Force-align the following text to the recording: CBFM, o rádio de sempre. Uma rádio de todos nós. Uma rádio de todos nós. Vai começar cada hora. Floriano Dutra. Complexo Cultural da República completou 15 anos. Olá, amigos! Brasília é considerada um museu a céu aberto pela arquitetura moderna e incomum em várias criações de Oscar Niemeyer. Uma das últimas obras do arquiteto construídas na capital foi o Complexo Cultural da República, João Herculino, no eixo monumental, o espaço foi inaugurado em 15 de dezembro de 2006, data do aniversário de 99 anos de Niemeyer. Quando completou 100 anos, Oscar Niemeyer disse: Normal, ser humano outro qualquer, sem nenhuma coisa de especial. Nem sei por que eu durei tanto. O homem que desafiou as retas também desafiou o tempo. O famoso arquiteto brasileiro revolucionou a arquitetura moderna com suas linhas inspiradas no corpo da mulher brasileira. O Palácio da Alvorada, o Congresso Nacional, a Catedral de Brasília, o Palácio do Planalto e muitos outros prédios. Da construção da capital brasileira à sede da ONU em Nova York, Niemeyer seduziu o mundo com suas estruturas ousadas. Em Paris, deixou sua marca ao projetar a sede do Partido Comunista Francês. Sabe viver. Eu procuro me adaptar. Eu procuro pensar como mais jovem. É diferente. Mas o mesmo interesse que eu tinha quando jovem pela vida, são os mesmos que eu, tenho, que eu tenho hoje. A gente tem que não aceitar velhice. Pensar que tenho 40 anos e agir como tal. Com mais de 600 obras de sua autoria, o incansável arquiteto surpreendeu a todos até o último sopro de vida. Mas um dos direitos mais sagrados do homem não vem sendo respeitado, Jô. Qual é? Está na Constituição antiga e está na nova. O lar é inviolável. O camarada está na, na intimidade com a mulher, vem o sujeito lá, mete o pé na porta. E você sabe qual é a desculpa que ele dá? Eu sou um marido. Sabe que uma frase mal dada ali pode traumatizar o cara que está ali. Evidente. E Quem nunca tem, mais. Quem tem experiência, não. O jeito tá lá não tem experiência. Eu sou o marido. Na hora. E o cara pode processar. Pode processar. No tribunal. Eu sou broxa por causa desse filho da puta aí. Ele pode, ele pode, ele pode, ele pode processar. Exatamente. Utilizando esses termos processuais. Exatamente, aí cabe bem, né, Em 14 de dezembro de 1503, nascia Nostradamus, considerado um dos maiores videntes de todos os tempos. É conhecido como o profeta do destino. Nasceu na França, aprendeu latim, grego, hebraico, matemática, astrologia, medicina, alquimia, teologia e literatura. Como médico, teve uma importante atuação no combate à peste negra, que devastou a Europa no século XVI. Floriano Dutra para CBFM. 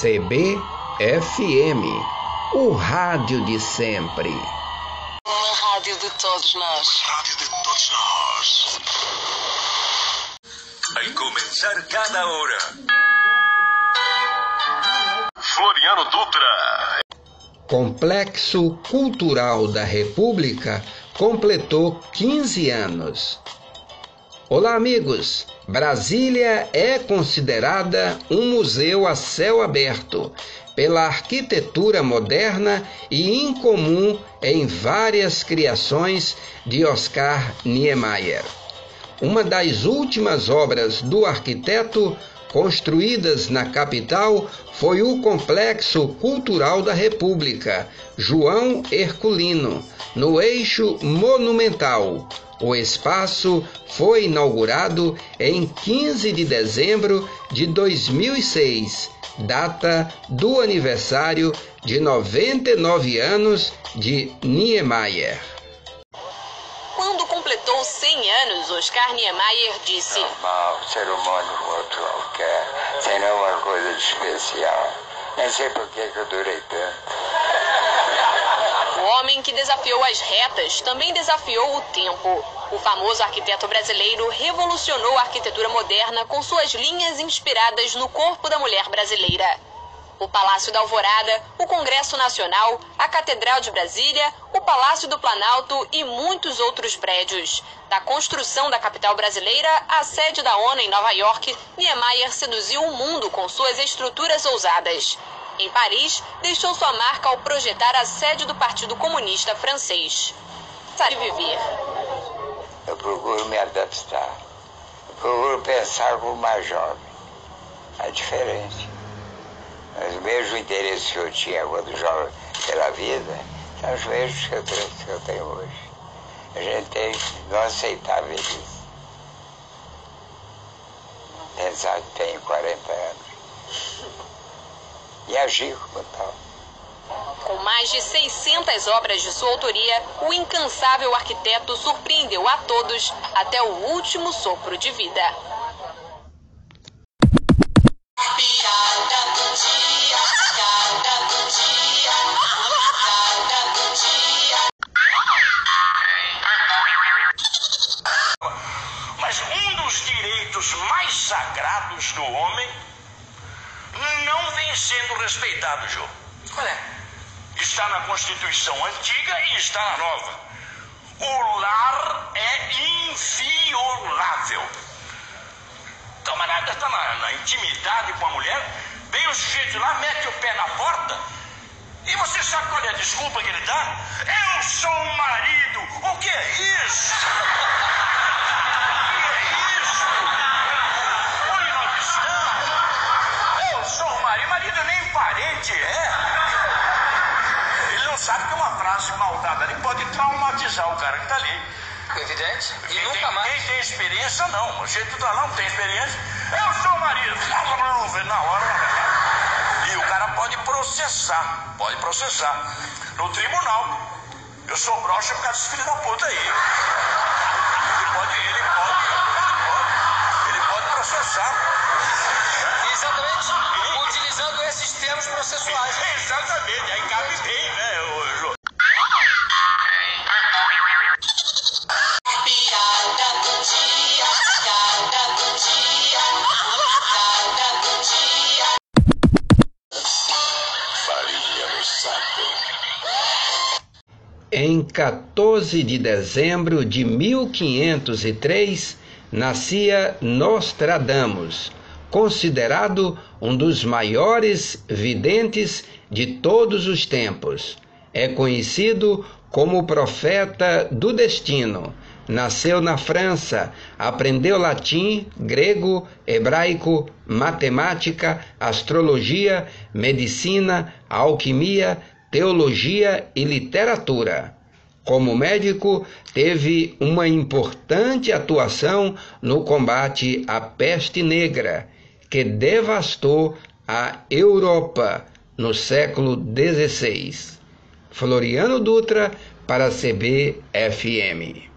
CBFM, 0.00 1.84
o 2.54 2.72
rádio 2.72 3.44
de 3.44 3.60
sempre. 3.60 4.30
Uma 4.30 5.54
rádio 5.54 5.94
de 5.98 6.08
todos 6.12 6.54
nós. 6.54 6.88
Uma 7.04 7.16
rádio 7.16 7.36
de 7.36 7.44
todos 7.50 7.90
nós. 7.92 8.78
Vai 10.94 11.10
começar 11.10 11.82
cada 11.88 12.26
hora. 12.26 12.58
Floriano 15.38 16.04
Dutra. 16.04 17.02
Complexo 17.68 18.78
Cultural 18.88 19.68
da 19.68 19.84
República 19.84 20.82
completou 21.12 22.00
15 22.14 22.70
anos. 22.70 23.38
Olá, 24.48 24.76
amigos! 24.76 25.46
Brasília 25.70 26.68
é 26.72 26.98
considerada 26.98 28.18
um 28.28 28.50
museu 28.50 29.06
a 29.06 29.14
céu 29.14 29.62
aberto 29.62 30.32
pela 30.74 31.06
arquitetura 31.06 32.02
moderna 32.02 32.82
e 33.08 33.44
incomum 33.44 34.18
em 34.42 34.66
várias 34.66 35.44
criações 35.44 36.36
de 36.66 36.84
Oscar 36.84 37.54
Niemeyer. 37.64 38.42
Uma 39.22 39.44
das 39.44 39.84
últimas 39.84 40.48
obras 40.48 41.02
do 41.02 41.24
arquiteto 41.24 42.16
construídas 42.52 43.48
na 43.48 43.66
capital 43.66 44.50
foi 44.72 45.02
o 45.02 45.20
Complexo 45.20 46.08
Cultural 46.20 46.82
da 46.82 46.92
República, 46.92 47.88
João 48.16 48.82
Herculino, 48.90 49.84
no 50.14 50.40
eixo 50.40 50.98
monumental, 51.02 52.28
o 52.60 52.76
espaço 52.76 53.64
foi 53.86 54.24
inaugurado 54.24 55.16
em 55.38 55.66
15 55.66 56.30
de 56.32 56.44
dezembro 56.44 57.28
de 57.50 57.66
2006, 57.66 59.10
data 59.38 60.12
do 60.28 60.60
aniversário 60.60 61.52
de 61.82 61.98
99 61.98 63.18
anos 63.18 63.72
de 63.96 64.30
Niemeyer. 64.44 65.59
Quando 67.10 67.26
completou 67.26 67.82
100 67.82 68.30
anos, 68.30 68.70
Oscar 68.70 69.12
Niemeyer 69.14 69.80
disse: 69.80 70.20
Normal, 70.20 70.80
ser 70.86 71.10
humano 71.10 71.76
outro 71.76 72.00
qualquer, 72.00 73.00
sem 73.00 73.18
nenhuma 73.18 73.60
coisa 73.62 73.94
de 73.94 74.00
especial. 74.00 74.92
Nem 75.36 75.50
sei 75.50 75.68
por 75.70 75.88
que 75.88 75.98
eu 75.98 76.24
durei 76.26 76.60
tanto. 76.60 77.12
O 79.00 79.04
homem 79.18 79.42
que 79.42 79.52
desafiou 79.52 80.04
as 80.04 80.20
retas 80.20 80.80
também 80.82 81.12
desafiou 81.12 81.78
o 81.78 81.80
tempo. 81.92 82.44
O 82.70 82.78
famoso 82.78 83.24
arquiteto 83.24 83.66
brasileiro 83.66 84.28
revolucionou 84.28 85.18
a 85.18 85.22
arquitetura 85.22 85.68
moderna 85.68 86.24
com 86.26 86.40
suas 86.44 86.72
linhas 86.74 87.18
inspiradas 87.18 87.96
no 87.96 88.08
corpo 88.08 88.48
da 88.48 88.60
mulher 88.60 88.88
brasileira. 88.88 89.69
O 90.20 90.28
Palácio 90.28 90.70
da 90.70 90.80
Alvorada, 90.80 91.42
o 91.56 91.66
Congresso 91.66 92.14
Nacional, 92.14 92.78
a 92.98 93.08
Catedral 93.08 93.58
de 93.62 93.70
Brasília, 93.70 94.34
o 94.52 94.60
Palácio 94.60 95.08
do 95.08 95.18
Planalto 95.18 95.88
e 95.90 96.04
muitos 96.04 96.60
outros 96.60 96.94
prédios. 96.94 97.64
Da 97.88 98.02
construção 98.02 98.68
da 98.68 98.78
capital 98.78 99.16
brasileira 99.16 99.82
à 99.88 100.04
sede 100.04 100.42
da 100.42 100.54
ONU 100.58 100.82
em 100.82 100.90
Nova 100.90 101.10
York, 101.12 101.56
Niemeyer 101.74 102.30
seduziu 102.34 102.82
o 102.82 102.92
mundo 102.92 103.30
com 103.30 103.48
suas 103.48 103.78
estruturas 103.78 104.44
ousadas. 104.44 105.18
Em 105.58 105.70
Paris, 105.70 106.22
deixou 106.42 106.74
sua 106.74 106.92
marca 106.92 107.30
ao 107.30 107.38
projetar 107.38 107.96
a 107.96 108.04
sede 108.04 108.44
do 108.44 108.54
Partido 108.56 108.94
Comunista 108.96 109.56
Francês. 109.56 110.34
Sabe 110.98 111.16
viver. 111.16 111.58
Eu 112.86 112.94
procuro 112.98 113.46
me 113.46 113.56
adaptar. 113.56 114.36
Eu 115.08 115.14
procuro 115.14 115.62
pensar 115.62 116.18
como 116.18 116.36
mais 116.36 116.66
jovem. 116.66 117.10
É 118.00 118.10
diferente. 118.10 118.89
Mas 119.96 120.16
o 120.16 120.20
mesmo 120.20 120.56
interesse 120.56 121.12
que 121.12 121.18
eu 121.18 121.30
tinha 121.30 121.66
quando 121.66 121.96
jovem 121.96 122.32
pela 122.66 122.90
vida, 122.90 123.38
são 123.80 123.94
os 123.94 124.04
mesmos 124.04 124.46
que 124.46 124.54
eu, 124.54 124.62
tenho, 124.62 124.90
que 124.90 125.08
eu 125.08 125.20
tenho 125.20 125.44
hoje. 125.44 125.90
A 126.54 126.60
gente 126.60 126.88
tem 126.90 127.12
que 127.12 127.40
não 127.48 127.60
aceitar 127.62 128.22
velhice. 128.22 128.80
Pensar 131.56 132.00
que 132.00 132.10
tenho 132.16 132.40
40 132.40 132.92
anos 132.92 133.30
e 135.28 135.36
agir 135.38 135.76
como 135.76 136.04
tal. 136.16 136.34
Com 137.44 137.56
mais 137.56 137.90
de 137.90 138.00
600 138.00 138.86
obras 138.88 139.22
de 139.22 139.32
sua 139.32 139.50
autoria, 139.50 140.02
o 140.22 140.32
incansável 140.32 141.14
arquiteto 141.14 141.76
surpreendeu 141.76 142.46
a 142.46 142.58
todos 142.58 143.12
até 143.34 143.62
o 143.62 143.92
último 143.92 144.32
sopro 144.32 144.76
de 144.76 144.90
vida. 144.92 145.22
Mas 159.40 159.62
um 159.62 159.74
dos 159.76 160.06
direitos 160.06 160.72
mais 160.74 161.14
sagrados 161.14 162.12
do 162.12 162.22
homem 162.22 162.68
não 164.24 164.50
vem 164.52 164.76
sendo 164.76 165.14
respeitado, 165.18 165.88
Jô. 165.88 166.06
Qual 166.52 166.66
é? 166.66 166.78
Está 167.56 167.88
na 167.88 168.00
Constituição 168.02 168.84
antiga 168.84 169.40
e 169.40 169.56
está 169.56 169.82
na 169.92 169.96
nova. 169.98 170.40
O 171.20 171.58
lar 171.58 172.30
é 172.34 172.72
inviolável. 173.08 174.62
O 176.18 176.22
camarada 176.22 176.72
está 176.72 176.88
na, 176.88 177.14
na 177.14 177.32
intimidade 177.34 178.12
com 178.14 178.26
a 178.26 178.30
mulher, 178.30 178.62
vem 179.10 179.28
o 179.28 179.34
sujeito 179.34 179.78
lá, 179.78 179.94
mete 179.94 180.28
o 180.28 180.32
pé 180.32 180.52
na 180.54 180.68
porta. 180.70 181.18
E 182.06 182.16
você 182.16 182.42
sabe 182.42 182.68
qual 182.68 182.84
é 182.84 182.88
a 182.88 182.92
desculpa 182.92 183.42
que 183.42 183.48
ele 183.48 183.66
dá? 183.66 183.96
Eu 184.56 184.62
sou 184.62 184.90
um 184.90 185.16
marido. 185.16 185.80
Sabe 198.90 199.06
que 199.06 199.12
uma 199.12 199.12
frase 199.12 199.12
mal 199.18 199.38
dada 199.38 199.64
ali 199.64 199.74
pode 199.82 200.04
traumatizar 200.06 200.92
o 200.92 200.96
cara 200.96 201.16
que 201.18 201.22
está 201.24 201.36
ali. 201.36 201.62
Evidente. 202.16 202.74
E 202.88 202.94
Quem 202.94 203.04
nunca 203.04 203.26
tem, 203.26 203.34
mais. 203.34 203.52
Quem 203.52 203.66
tem 203.66 203.80
experiência, 203.80 204.48
não. 204.48 204.80
O 204.82 204.86
jeito 204.86 205.16
tá 205.18 205.32
lá 205.32 205.42
não 205.42 205.54
tem 205.54 205.66
experiência. 205.66 206.18
Eu 206.50 206.82
sou 206.82 206.92
o 206.92 207.00
marido. 207.00 207.36
Na 208.24 208.40
hora. 208.40 208.64
E 209.86 209.96
o 209.96 210.02
cara 210.08 210.28
pode 210.28 210.56
processar. 210.58 211.74
Pode 211.78 211.96
processar. 211.98 212.66
No 213.16 213.28
tribunal. 213.32 214.00
Eu 214.66 214.76
sou 214.76 215.00
broxa 215.02 215.34
por 215.34 215.42
causa 215.42 215.58
desse 215.58 215.70
filho 215.70 215.84
da 215.84 215.96
puta 215.96 216.26
aí. 216.26 216.36
Ele 216.36 218.06
pode, 218.12 218.34
ele 218.34 218.68
pode, 218.70 219.04
ele 219.06 219.50
pode, 219.66 220.48
ele 220.48 220.60
pode 220.60 220.86
processar. 220.94 221.54
Exatamente. 222.92 223.52
Utilizando 224.08 224.62
esses 224.62 224.92
termos 224.92 225.26
processuais. 225.26 225.96
Exatamente, 226.16 226.92
aí 226.92 227.02
cabe 227.08 227.36
bem, 227.42 227.74
né, 227.74 228.00
Em 244.52 244.82
14 244.82 245.80
de 245.84 245.96
dezembro 245.96 246.84
de 246.84 247.04
1503, 247.04 248.98
nascia 249.30 250.16
Nostradamus, 250.20 251.70
considerado 252.10 253.16
um 253.40 253.56
dos 253.56 253.84
maiores 253.84 254.84
videntes 254.88 255.84
de 256.10 256.26
todos 256.26 256.88
os 256.88 257.06
tempos. 257.06 257.78
É 258.12 258.26
conhecido 258.26 259.24
como 259.50 259.78
o 259.78 259.84
profeta 259.84 260.88
do 260.90 261.12
destino. 261.12 261.94
Nasceu 262.26 262.80
na 262.80 262.96
França, 262.96 263.72
aprendeu 263.96 264.58
latim, 264.58 265.28
grego, 265.38 266.08
hebraico, 266.26 267.08
matemática, 267.24 268.44
astrologia, 268.58 269.68
medicina, 269.94 270.92
alquimia, 271.08 271.98
teologia 272.30 273.28
e 273.34 273.44
literatura. 273.44 274.54
Como 275.04 275.34
médico, 275.36 276.06
teve 276.32 276.94
uma 277.00 277.26
importante 277.26 278.30
atuação 278.30 279.16
no 279.42 279.64
combate 279.64 280.44
à 280.46 280.60
peste 280.60 281.22
negra, 281.22 281.88
que 282.28 282.44
devastou 282.44 283.56
a 283.88 284.20
Europa 284.30 285.26
no 285.56 285.74
século 285.74 286.36
XVI. 286.36 287.58
Floriano 288.10 288.78
Dutra 288.78 289.32
para 289.66 289.90
CBFM. 289.90 291.69